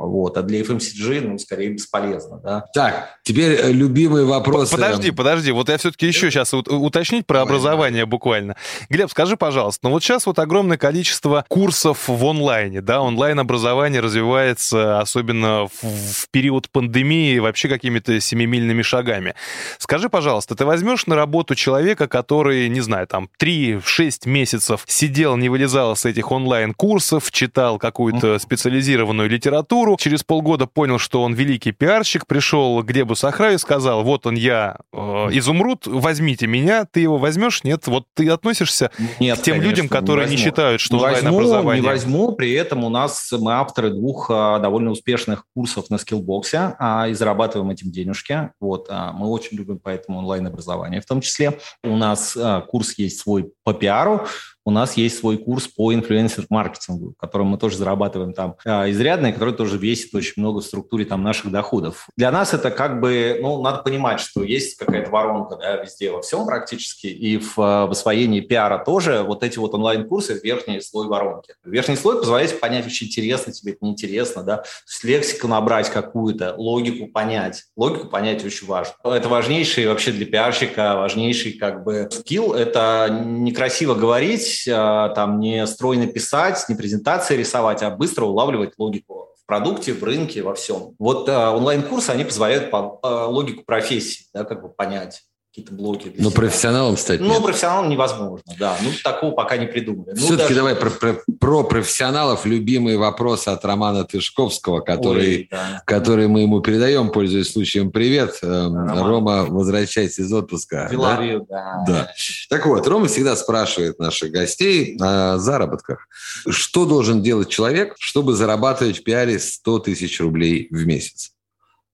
[0.00, 2.64] вот, а для FMCG, ну, скорее бесполезно, да.
[2.74, 4.70] Так, теперь э, любимый вопрос.
[4.70, 8.56] Подожди, подожди, вот я все-таки еще сейчас уточнить про образование буквально.
[8.88, 15.00] Глеб, скажи, пожалуйста, ну вот сейчас вот огромное количество курсов в онлайне, да, онлайн-образование развивается,
[15.00, 19.34] особенно в, в период пандемии, вообще какими-то семимильными шагами.
[19.78, 25.48] Скажи, пожалуйста, ты возьмешь на работу человека, который, не знаю, там 3-6 месяцев сидел, не
[25.48, 32.26] вылезал с этих онлайн-курсов, читал какую-то специализированную литературу, через полгода понял, что он великий пиарщик,
[32.26, 34.98] пришел к Глебу Сахраю и сказал, вот он я, э,
[35.32, 37.62] изумруд, возьмите меня, ты его возьмешь?
[37.64, 41.82] Нет, вот ты относишься Нет, к тем конечно, людям, которые не, не считают, что онлайн-образование...
[41.82, 46.74] Не возьму, при этом у нас мы авторы двух а, довольно успешных курсов на скиллбоксе
[46.78, 48.50] а, и зарабатываем этим денежки.
[48.60, 51.58] Вот, а, мы очень любим поэтому онлайн-образование в том числе.
[51.84, 54.26] У нас а, курс есть свой по пиару,
[54.68, 59.32] у нас есть свой курс по инфлюенсер-маркетингу, которым мы тоже зарабатываем там а, изрядно, и
[59.32, 62.06] который тоже весит очень много в структуре там наших доходов.
[62.18, 66.20] Для нас это как бы, ну, надо понимать, что есть какая-то воронка да, везде, во
[66.20, 71.06] всем практически, и в, а, в освоении пиара тоже вот эти вот онлайн-курсы– верхний слой
[71.06, 71.54] воронки.
[71.64, 76.54] Верхний слой позволяет понять, вообще интересно тебе это неинтересно, да, то есть лексику набрать какую-то,
[76.58, 77.64] логику понять.
[77.74, 78.92] Логику понять очень важно.
[79.02, 85.66] Это важнейший вообще для пиарщика, важнейший как бы скилл– это некрасиво говорить, а, там не
[85.66, 90.94] стройно писать, не презентации рисовать, а быстро улавливать логику в продукте, в рынке, во всем.
[90.98, 95.22] Вот а, онлайн-курсы, они позволяют по, а, логику профессии, да, как бы понять
[95.58, 96.12] какие-то блоки.
[96.18, 97.42] Ну, профессионалом стать Ну, нет.
[97.42, 98.76] профессионалом невозможно, да.
[98.80, 100.10] Ну, такого пока не придумали.
[100.10, 100.54] Ну, Все-таки даже...
[100.54, 105.82] давай про, про, про профессионалов любимые вопросы от Романа Тышковского, который, Ой, да.
[105.84, 107.90] который мы ему передаем, пользуясь случаем.
[107.90, 109.06] Привет, эм, Роман.
[109.06, 110.88] Рома, возвращайся из отпуска.
[110.90, 111.84] Белорию, да?
[111.86, 111.92] да.
[111.92, 112.10] да.
[112.48, 116.08] Так вот, Рома всегда спрашивает наших гостей о заработках.
[116.48, 121.32] Что должен делать человек, чтобы зарабатывать в пиаре 100 тысяч рублей в месяц?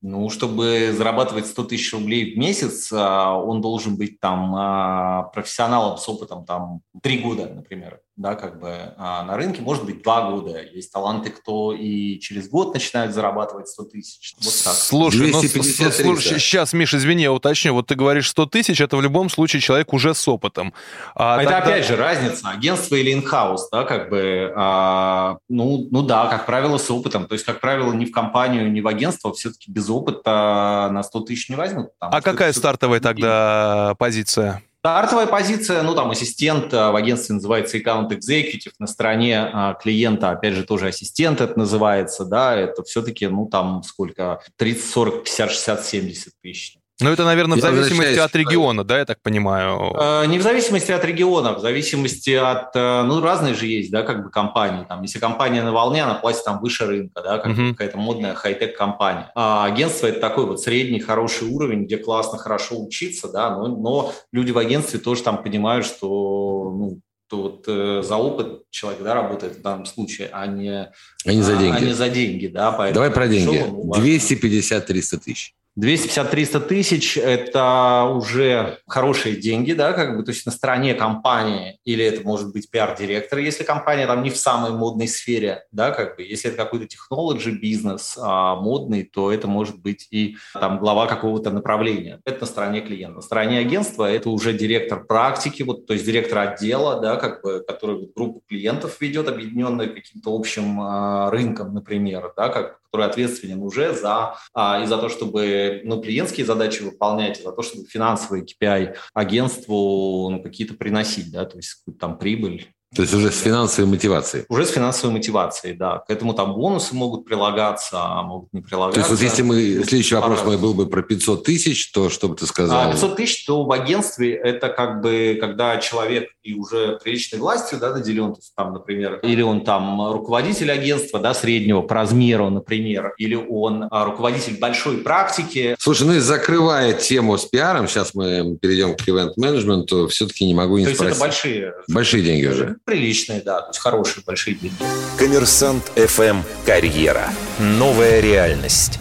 [0.07, 5.97] Ну, чтобы зарабатывать 100 тысяч рублей в месяц, а, он должен быть там а, профессионалом
[5.97, 10.31] с опытом там три года, например да, как бы а на рынке, может быть, два
[10.31, 10.63] года.
[10.63, 14.35] Есть таланты, кто и через год начинают зарабатывать 100 тысяч.
[14.41, 14.75] Вот так.
[14.75, 17.75] Слушай, ну, слушай, сейчас, Миша, извини, я уточню.
[17.75, 20.73] Вот ты говоришь 100 тысяч, это в любом случае человек уже с опытом.
[21.15, 21.67] А, а это тогда...
[21.67, 26.79] опять же разница, агентство или инхаус, да, как бы, а, ну, ну да, как правило,
[26.79, 27.27] с опытом.
[27.27, 31.21] То есть, как правило, ни в компанию, ни в агентство все-таки без опыта на 100
[31.21, 31.89] тысяч не возьмут.
[31.99, 34.63] А какая стартовая тогда позиция?
[34.87, 40.29] Стартовая позиция, ну, там, ассистент э, в агентстве называется аккаунт executive, на стороне а, клиента,
[40.29, 45.51] опять же, тоже ассистент это называется, да, это все-таки, ну, там, сколько, 30, 40, 50,
[45.51, 46.77] 60, 70 тысяч.
[47.01, 49.93] Ну, это, наверное, в зависимости от региона, да, я так понимаю?
[49.99, 52.75] Э, не в зависимости от региона, в зависимости от...
[52.77, 54.85] Э, ну, разные же есть, да, как бы компании.
[54.89, 57.71] Там, если компания на волне, она платит там выше рынка, да, как uh-huh.
[57.71, 59.33] какая-то модная хай-тек компания.
[59.35, 64.13] А агентство– это такой вот средний, хороший уровень, где классно, хорошо учиться, да, но, но
[64.31, 69.15] люди в агентстве тоже там понимают, что, ну, то вот э, за опыт человек да,
[69.15, 70.93] работает в данном случае, а не,
[71.27, 71.77] а не за деньги.
[71.77, 73.65] А не за деньги да, Давай про деньги.
[73.99, 75.55] 250-300 тысяч.
[75.79, 82.05] 250-300 тысяч– это уже хорошие деньги, да, как бы, то есть на стороне компании, или
[82.05, 86.23] это может быть пиар-директор, если компания там не в самой модной сфере, да, как бы,
[86.23, 91.51] если это какой-то технологий бизнес а, модный, то это может быть и там глава какого-то
[91.51, 92.21] направления.
[92.25, 93.17] Это на стороне клиента.
[93.17, 97.65] На стороне агентства это уже директор практики, вот, то есть директор отдела, да, как бы,
[97.67, 103.61] который вот, группу клиентов ведет, объединенную каким-то общим а, рынком, например, да, как который ответственен
[103.61, 107.87] уже за, а, и за то, чтобы ну, клиентские задачи выполнять, и за то, чтобы
[107.87, 113.41] финансовые KPI агентству ну, какие-то приносить, да, то есть там прибыль то есть уже с
[113.41, 114.45] финансовой мотивацией?
[114.49, 115.99] Уже с финансовой мотивацией, да.
[115.99, 119.01] К этому там бонусы могут прилагаться, а могут не прилагаться.
[119.01, 122.29] То есть вот если мы, следующий вопрос мой был бы про 500 тысяч, то что
[122.29, 122.93] бы ты сказал?
[122.93, 127.79] 500 а, тысяч, то в агентстве это как бы, когда человек и уже приличной властью
[127.81, 132.51] да, наделен, то есть там, например, или он там руководитель агентства да, среднего по размеру,
[132.51, 135.75] например, или он а, руководитель большой практики.
[135.79, 140.79] Слушай, ну и закрывая тему с пиаром, сейчас мы перейдем к ивент-менеджменту, все-таки не могу
[140.79, 140.99] не то спросить.
[141.01, 141.75] То есть это большие...
[141.89, 144.77] Большие деньги уже приличные, да, то есть хорошие, большие деньги.
[145.19, 147.31] Коммерсант FM «Карьера».
[147.59, 148.99] Новая реальность.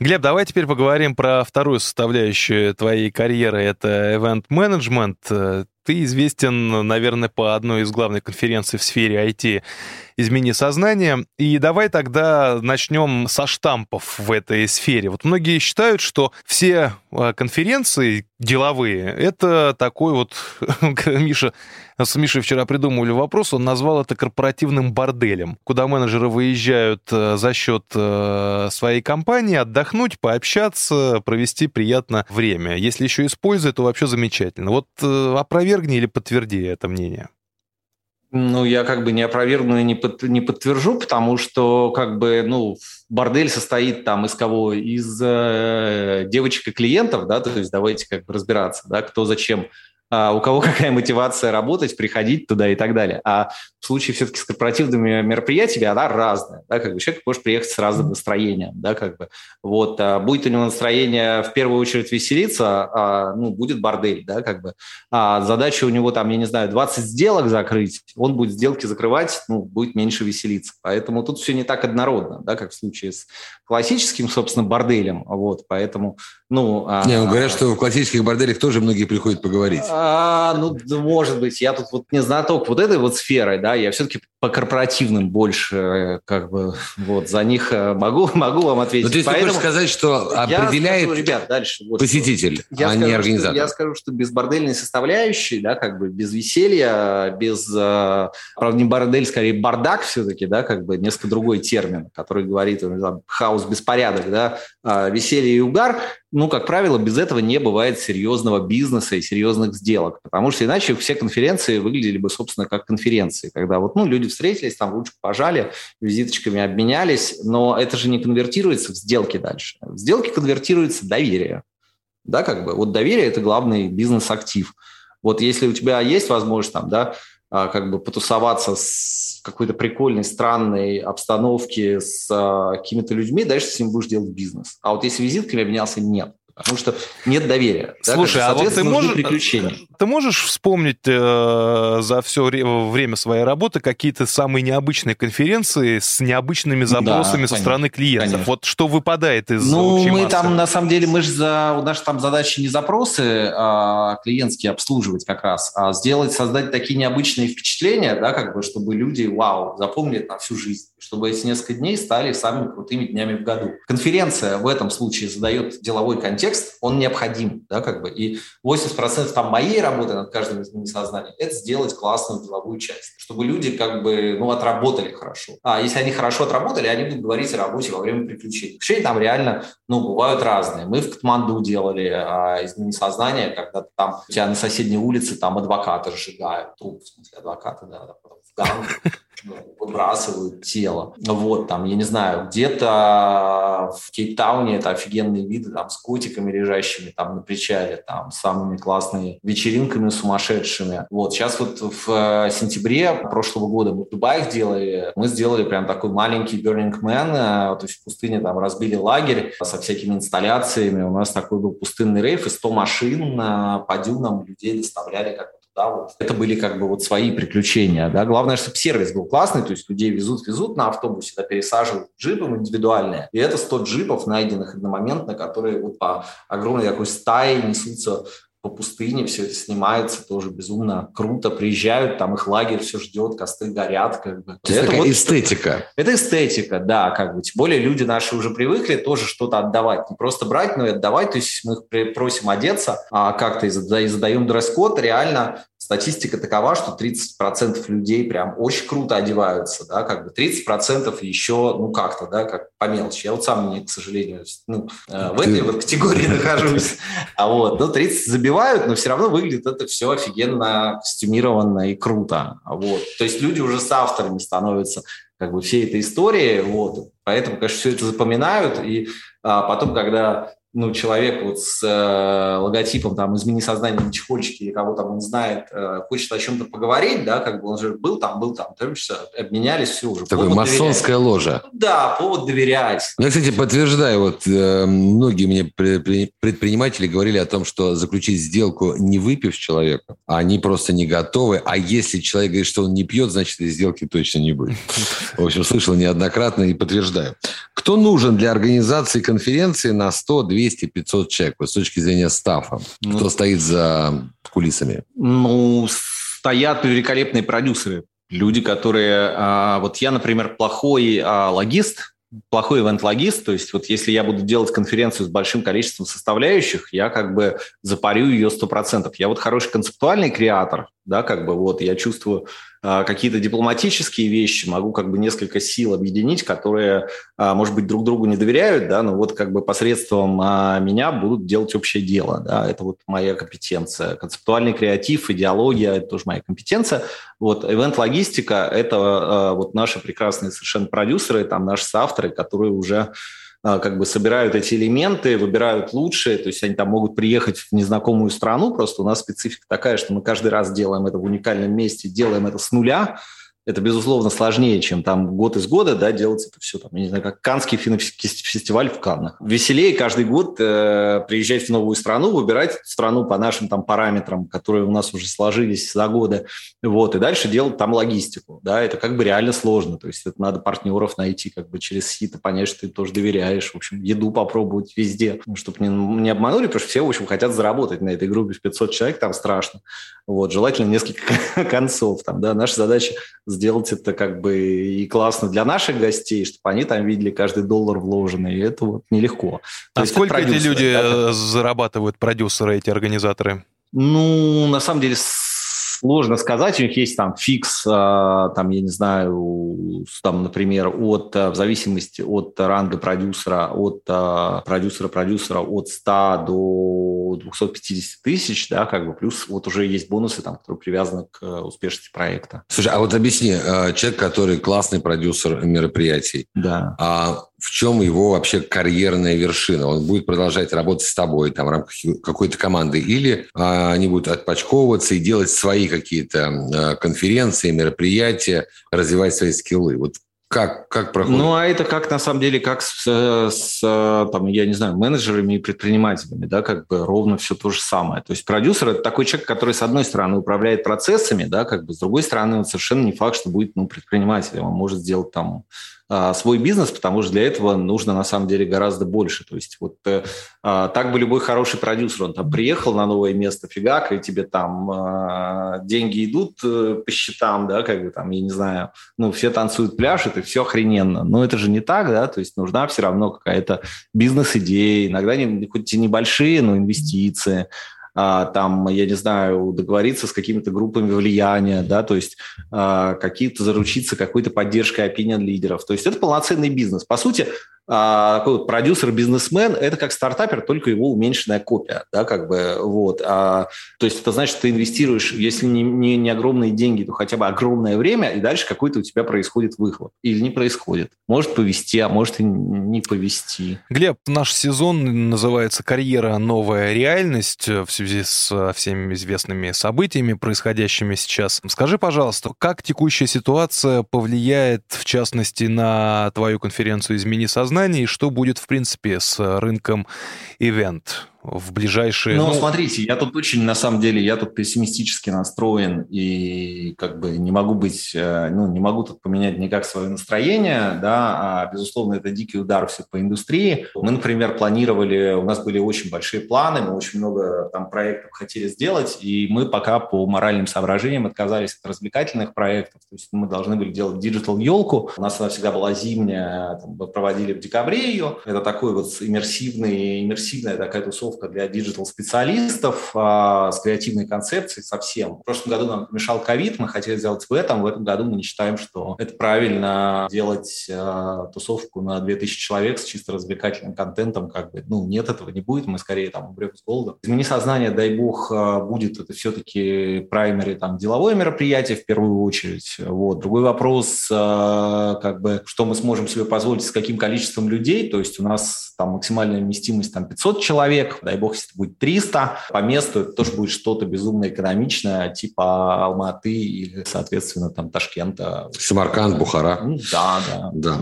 [0.00, 3.62] Глеб, давай теперь поговорим про вторую составляющую твоей карьеры.
[3.62, 5.18] Это event-менеджмент.
[5.84, 9.62] Ты известен, наверное, по одной из главных конференций в сфере IT
[10.16, 11.24] «Измени сознание».
[11.38, 15.10] И давай тогда начнем со штампов в этой сфере.
[15.10, 20.34] Вот многие считают, что все а, конференции деловые— это такой вот...
[21.06, 21.52] Миша,
[21.98, 27.54] с Мишей вчера придумывали вопрос, он назвал это корпоративным борделем, куда менеджеры выезжают э, за
[27.54, 32.76] счет э, своей компании отдохнуть, пообщаться, провести приятно время.
[32.76, 34.70] Если еще используют, то вообще замечательно.
[34.70, 35.32] Вот э,
[35.72, 37.28] опровергни или подтверди это мнение.
[38.30, 42.42] Ну, я как бы не опровергну и не, под, не подтвержу, потому что как бы,
[42.46, 42.76] ну,
[43.12, 44.72] бордель состоит там из кого?
[44.72, 49.66] Из э, девочек и клиентов, да, то есть давайте как бы разбираться, да, кто зачем
[50.12, 53.22] а, у кого какая мотивация работать, приходить туда и так далее.
[53.24, 53.48] А
[53.80, 56.62] в случае все-таки с корпоративными мероприятиями она разная.
[56.68, 58.72] Да, как бы человек может приехать с разным настроением.
[58.74, 59.28] Да, как бы.
[59.62, 64.24] вот, а будет у него настроение в первую очередь веселиться, а, ну, будет бордель.
[64.26, 64.74] Да, как бы.
[65.10, 69.42] а задача у него там, я не знаю, 20 сделок закрыть, он будет сделки закрывать,
[69.48, 70.74] ну, будет меньше веселиться.
[70.82, 73.26] Поэтому тут все не так однородно, да, как в случае с
[73.72, 75.24] классическим, собственно, борделем.
[75.26, 76.18] Вот, поэтому,
[76.50, 76.84] ну...
[76.88, 79.84] А, не, ну, говорят, что в классических борделях тоже многие приходят поговорить.
[79.88, 83.90] А, ну, может быть, я тут вот не знаток вот этой вот сферы, да, я
[83.90, 89.06] все-таки по корпоративным больше, как бы, вот, за них э, могу, могу вам ответить.
[89.06, 93.06] Ну, ты Поэтому хочешь сказать, что определяет скажу, ребят, дальше, вот, посетитель, я а скажу,
[93.06, 93.52] не организатор?
[93.52, 98.76] Что, я скажу, что без бордельной составляющей, да, как бы без веселья, без, э, правда,
[98.76, 103.64] не бордель, скорее бардак все-таки, да, как бы несколько другой термин, который говорит, там, хаос,
[103.64, 109.16] беспорядок, да, а веселье и угар, ну, как правило, без этого не бывает серьезного бизнеса
[109.16, 113.96] и серьезных сделок, потому что иначе все конференции выглядели бы, собственно, как конференции, когда вот,
[113.96, 119.36] ну, люди встретились, там ручку пожали, визиточками обменялись, но это же не конвертируется в сделки
[119.36, 119.76] дальше.
[119.80, 121.62] В сделки конвертируется доверие.
[122.24, 122.74] да, как бы.
[122.74, 124.74] Вот доверие– это главный бизнес-актив.
[125.22, 127.14] Вот если у тебя есть возможность там, да,
[127.50, 133.80] а, как бы потусоваться с какой-то прикольной, странной обстановке с а, какими-то людьми, дальше с
[133.80, 134.78] ним будешь делать бизнес.
[134.82, 136.34] А вот если визитками обменялся, нет.
[136.54, 137.94] Потому что нет доверия.
[138.02, 139.72] Слушай, да, а вот ты можешь, приключения.
[139.98, 146.84] ты можешь вспомнить э, за все время своей работы какие-то самые необычные конференции с необычными
[146.84, 148.32] запросами да, со стороны клиентов?
[148.32, 148.44] Конечно.
[148.46, 150.30] Вот что выпадает из Ну, общей мы массы?
[150.30, 151.76] там, на самом деле, мы же за...
[151.78, 156.98] У нас там задача не запросы а клиентские обслуживать как раз, а сделать, создать такие
[156.98, 160.86] необычные впечатления, да, как бы, чтобы люди, вау, запомнили на всю жизнь.
[161.02, 163.72] Чтобы эти несколько дней стали самыми крутыми днями в году.
[163.88, 169.50] Конференция в этом случае задает деловой контекст, он необходим, да, как бы, и 80% там
[169.50, 174.36] моей работы над каждым из несознаний– это сделать классную деловую часть, чтобы люди как бы,
[174.38, 175.54] ну, отработали хорошо.
[175.64, 178.74] А если они хорошо отработали, они будут говорить о работе во время приключений.
[178.74, 180.86] Приключения там реально, ну, бывают разные.
[180.86, 185.58] Мы в Катманду делали а, из несознания, когда там у тебя на соседней улице там
[185.58, 188.54] адвокаты сжигают, труп, в смысле, адвокаты, да, да в
[189.78, 191.14] выбрасывают тело.
[191.18, 197.10] Вот, там, я не знаю, где-то в Кейптауне это офигенные виды, там, с котиками лежащими
[197.10, 201.06] там на причале, там, самыми классными вечеринками сумасшедшими.
[201.10, 205.86] Вот, сейчас вот в э, сентябре прошлого года мы в Дубае делали, мы сделали прям
[205.86, 211.02] такой маленький Burning Man, э, то есть в пустыне там разбили лагерь со всякими инсталляциями,
[211.02, 215.61] у нас такой был пустынный рейф, и 100 машин э, по дюнам людей доставляли как
[215.74, 216.10] да, вот.
[216.18, 218.10] Это были как бы вот свои приключения.
[218.10, 218.26] Да.
[218.26, 223.28] Главное, чтобы сервис был классный, то есть людей везут-везут на автобусе, да, пересаживают джипом индивидуальные.
[223.32, 228.24] И это 100 джипов, найденных одномоментно, которые вот по огромной такой стае несутся
[228.62, 231.50] по пустыне, все это снимается, тоже безумно круто.
[231.50, 234.18] Приезжают, там их лагерь все ждет, косты горят.
[234.18, 234.58] Как бы.
[234.62, 235.86] То это такая вот, эстетика.
[235.96, 237.42] Это эстетика, да, как бы.
[237.42, 240.08] Тем более люди наши уже привыкли тоже что-то отдавать.
[240.10, 241.32] Не просто брать, но и отдавать.
[241.32, 246.96] То есть мы их просим одеться, а как-то и задаем дресс-код, реально статистика такова, что
[246.96, 252.68] 30% людей прям очень круто одеваются, да, как бы 30% еще, ну, как-то, да, как
[252.78, 253.26] по мелочи.
[253.26, 256.98] Я вот сам, не, к сожалению, ну, э, в этой вот категории нахожусь.
[257.36, 262.60] А вот, ну, 30 забивают, но все равно выглядит это все офигенно костюмированно и круто.
[262.64, 263.00] Вот.
[263.18, 265.02] То есть люди уже с авторами становятся
[265.36, 267.10] как бы всей этой истории, вот.
[267.24, 269.08] Поэтому, конечно, все это запоминают, и
[269.42, 274.72] а, потом, когда ну, человек вот с э, логотипом там «Измени сознание на чехольчике» или
[274.72, 278.18] кого там он знает, э, хочет о чем-то поговорить, да, как бы он же был
[278.18, 280.24] там, был там, все, обменялись, все уже.
[280.24, 281.32] Такое масонская доверять.
[281.32, 281.62] ложа.
[281.72, 283.02] Да, повод доверять.
[283.18, 289.18] Я, кстати, подтверждаю, вот э, многие мне предприниматели говорили о том, что заключить сделку не
[289.18, 293.60] выпив человека, они просто не готовы, а если человек говорит, что он не пьет, значит,
[293.60, 294.78] этой сделки точно не будет.
[295.36, 297.36] В общем, слышал неоднократно и подтверждаю.
[297.74, 302.80] Кто нужен для организации конференции на 100, 200, 500 человек вот, с точки зрения стафа?
[303.00, 305.04] Ну, Кто стоит за кулисами?
[305.14, 308.04] Ну, стоят великолепные продюсеры.
[308.30, 309.34] Люди, которые...
[309.36, 312.14] А, вот я, например, плохой а, логист,
[312.48, 317.10] плохой ивент-логист, то есть вот если я буду делать конференцию с большим количеством составляющих, я
[317.10, 319.12] как бы запарю ее 100%.
[319.18, 322.46] Я вот хороший концептуальный креатор, да, как бы вот я чувствую
[322.82, 328.26] какие-то дипломатические вещи, могу как бы несколько сил объединить, которые, э, может быть, друг другу
[328.26, 332.68] не доверяют, да, но вот как бы посредством э, меня будут делать общее дело, да,
[332.68, 334.16] это вот моя компетенция.
[334.16, 337.02] Концептуальный креатив, идеология– это тоже моя компетенция.
[337.38, 343.12] Вот ивент-логистика– это вот наши прекрасные совершенно продюсеры, там наши соавторы, которые уже а,
[343.62, 348.30] как бы собирают эти элементы, выбирают лучшие, то есть они там могут приехать в незнакомую
[348.30, 352.08] страну, просто у нас специфика такая, что мы каждый раз делаем это в уникальном месте,
[352.08, 353.20] делаем это с нуля,
[353.64, 357.08] это, безусловно, сложнее, чем там год из года, да, делать это все, там, я не
[357.08, 359.36] знаю, как Канский фестиваль в Каннах.
[359.40, 364.84] Веселее каждый год э, приезжать в новую страну, выбирать страну по нашим там параметрам, которые
[364.84, 366.46] у нас уже сложились за годы,
[366.82, 370.40] вот, и дальше делать там логистику, да, это как бы реально сложно, то есть это
[370.40, 374.32] надо партнеров найти, как бы через сито понять, что ты тоже доверяешь, в общем, еду
[374.32, 378.10] попробовать везде, ну, чтобы не, не обманули, потому что все, в общем, хотят заработать на
[378.10, 379.82] этой группе в 500 человек, там страшно,
[380.26, 381.22] вот, желательно несколько
[381.70, 383.14] концов, там, да, наша задача
[383.52, 387.98] сделать это как бы и классно для наших гостей, чтобы они там видели каждый доллар
[387.98, 389.60] вложенный, и это вот нелегко.
[389.94, 391.32] То а сколько эти люди да?
[391.32, 393.64] зарабатывают, продюсеры, эти организаторы?
[393.92, 395.16] Ну, на самом деле,
[396.02, 396.80] сложно сказать.
[396.80, 402.22] У них есть там фикс, а, там, я не знаю, там, например, от, в зависимости
[402.22, 406.92] от ранга продюсера, от продюсера-продюсера от 100 до
[407.36, 411.42] до 250 тысяч, да, как бы, плюс вот уже есть бонусы, там, которые привязаны к
[411.62, 412.62] успешности проекта.
[412.68, 413.54] Слушай, а вот объясни,
[413.94, 416.96] человек, который классный продюсер мероприятий, да.
[416.98, 419.86] а в чем его вообще карьерная вершина?
[419.86, 424.28] Он будет продолжать работать с тобой там, в рамках какой-то команды или а, они будут
[424.28, 429.96] отпочковываться и делать свои какие-то а, конференции, мероприятия, развивать свои скиллы?
[429.96, 430.14] Вот
[430.48, 431.38] как, как проходит?
[431.38, 435.54] Ну, а это как, на самом деле, как с, с, там, я не знаю, менеджерами
[435.54, 438.22] и предпринимателями, да, как бы ровно все то же самое.
[438.22, 441.94] То есть продюсер– это такой человек, который, с одной стороны, управляет процессами, да, как бы,
[441.94, 444.64] с другой стороны, он совершенно не факт, что будет, ну, предпринимателем.
[444.64, 445.64] Он может сделать там
[446.34, 449.44] свой бизнес, потому что для этого нужно на самом деле гораздо больше.
[449.44, 450.22] То есть вот э,
[450.62, 454.42] а, так бы любой хороший продюсер, он там приехал на новое место, фигак, и тебе
[454.42, 459.32] там а, деньги идут э, по счетам, да, как бы там, я не знаю, ну,
[459.32, 461.24] все танцуют, пляшут, и все охрененно.
[461.24, 463.80] Но это же не так, да, то есть нужна все равно какая-то
[464.12, 470.32] бизнес-идея, иногда не, хоть и небольшие, но инвестиции, а, там, я не знаю, договориться с
[470.32, 472.36] какими-то группами влияния, да, то есть
[472.70, 475.86] а, какие-то заручиться какой-то поддержкой опинион лидеров.
[475.86, 477.04] То есть это полноценный бизнес.
[477.04, 477.48] По сути,
[477.81, 483.20] а, такой вот продюсер-бизнесмен– это как стартапер, только его уменьшенная копия, да, как бы, вот.
[483.24, 483.68] А,
[483.98, 487.46] то есть это значит, ты инвестируешь, если не, не, не огромные деньги, то хотя бы
[487.46, 490.12] огромное время, и дальше какой-то у тебя происходит выхлоп.
[490.22, 491.10] Или не происходит.
[491.26, 493.78] Может повести, а может и не повести.
[493.90, 496.38] Глеб, наш сезон называется «Карьера.
[496.38, 501.60] Новая реальность» в связи с всеми известными событиями, происходящими сейчас.
[501.66, 508.28] Скажи, пожалуйста, как текущая ситуация повлияет, в частности, на твою конференцию «Измени сознание», сознании, что
[508.28, 510.06] будет, в принципе, с рынком
[510.58, 512.36] ивент в ближайшие...
[512.36, 517.18] Ну, ну, смотрите, я тут очень, на самом деле, я тут пессимистически настроен и как
[517.18, 521.70] бы не могу быть, э, ну, не могу тут поменять никак свое настроение, да, а,
[521.72, 523.88] безусловно, это дикий удар все по индустрии.
[523.96, 528.68] Мы, например, планировали, у нас были очень большие планы, мы очень много там проектов хотели
[528.68, 533.74] сделать, и мы пока по моральным соображениям отказались от развлекательных проектов, то есть мы должны
[533.74, 538.60] были делать digital-елку, у нас она всегда была зимняя, там, проводили в декабре ее, это
[538.60, 545.36] такой вот иммерсивный, иммерсивная такая тусовка подготовка для digital-специалистов а, с креативной концепцией совсем.
[545.36, 548.36] В прошлом году нам помешал ковид, мы хотели сделать в этом, в этом году мы
[548.36, 554.50] не считаем, что это правильно делать а, тусовку на 2000 человек с чисто развлекательным контентом,
[554.50, 557.18] как бы, ну, нет, этого не будет, мы скорее там умрем с голода.
[557.22, 562.96] Измени сознание, дай бог, а, будет это все-таки праймери, там, деловое мероприятие в первую очередь.
[562.98, 563.40] Вот.
[563.40, 568.18] Другой вопрос, а, как бы, что мы сможем себе позволить, с каким количеством людей, то
[568.18, 572.58] есть у нас там максимальная вместимость там 500 человек, дай бог, если это будет 300,
[572.70, 578.70] по месту это тоже будет что-то безумно экономичное, типа Алматы или, соответственно, там Ташкента.
[578.78, 579.80] Самарканд, Бухара.
[579.82, 580.70] Ну, да, да.
[580.72, 580.98] да.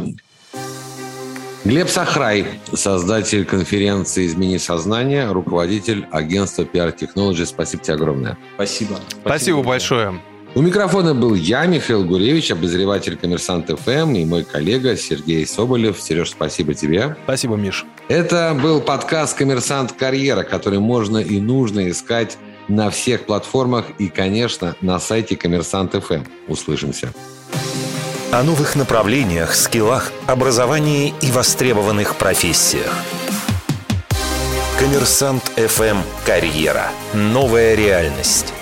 [1.64, 7.44] Глеб Сахрай, создатель конференции «Измени сознание», руководитель агентства PR Technology.
[7.44, 8.38] Спасибо тебе огромное.
[8.54, 8.96] Спасибо.
[8.96, 10.20] Спасибо, Спасибо большое.
[10.52, 16.00] У микрофона был я, Михаил Гуревич, обозреватель «Коммерсант ФМ» и мой коллега Сергей Соболев.
[16.00, 17.16] Сереж, спасибо тебе.
[17.22, 17.86] Спасибо, Миш.
[18.08, 22.36] Это был подкаст «Коммерсант Карьера», который можно и нужно искать
[22.66, 26.24] на всех платформах и, конечно, на сайте «Коммерсант ФМ».
[26.48, 27.12] Услышимся.
[28.32, 32.92] О новых направлениях, скиллах, образовании и востребованных профессиях.
[34.80, 35.98] «Коммерсант ФМ.
[36.26, 36.88] Карьера.
[37.14, 38.52] Новая реальность».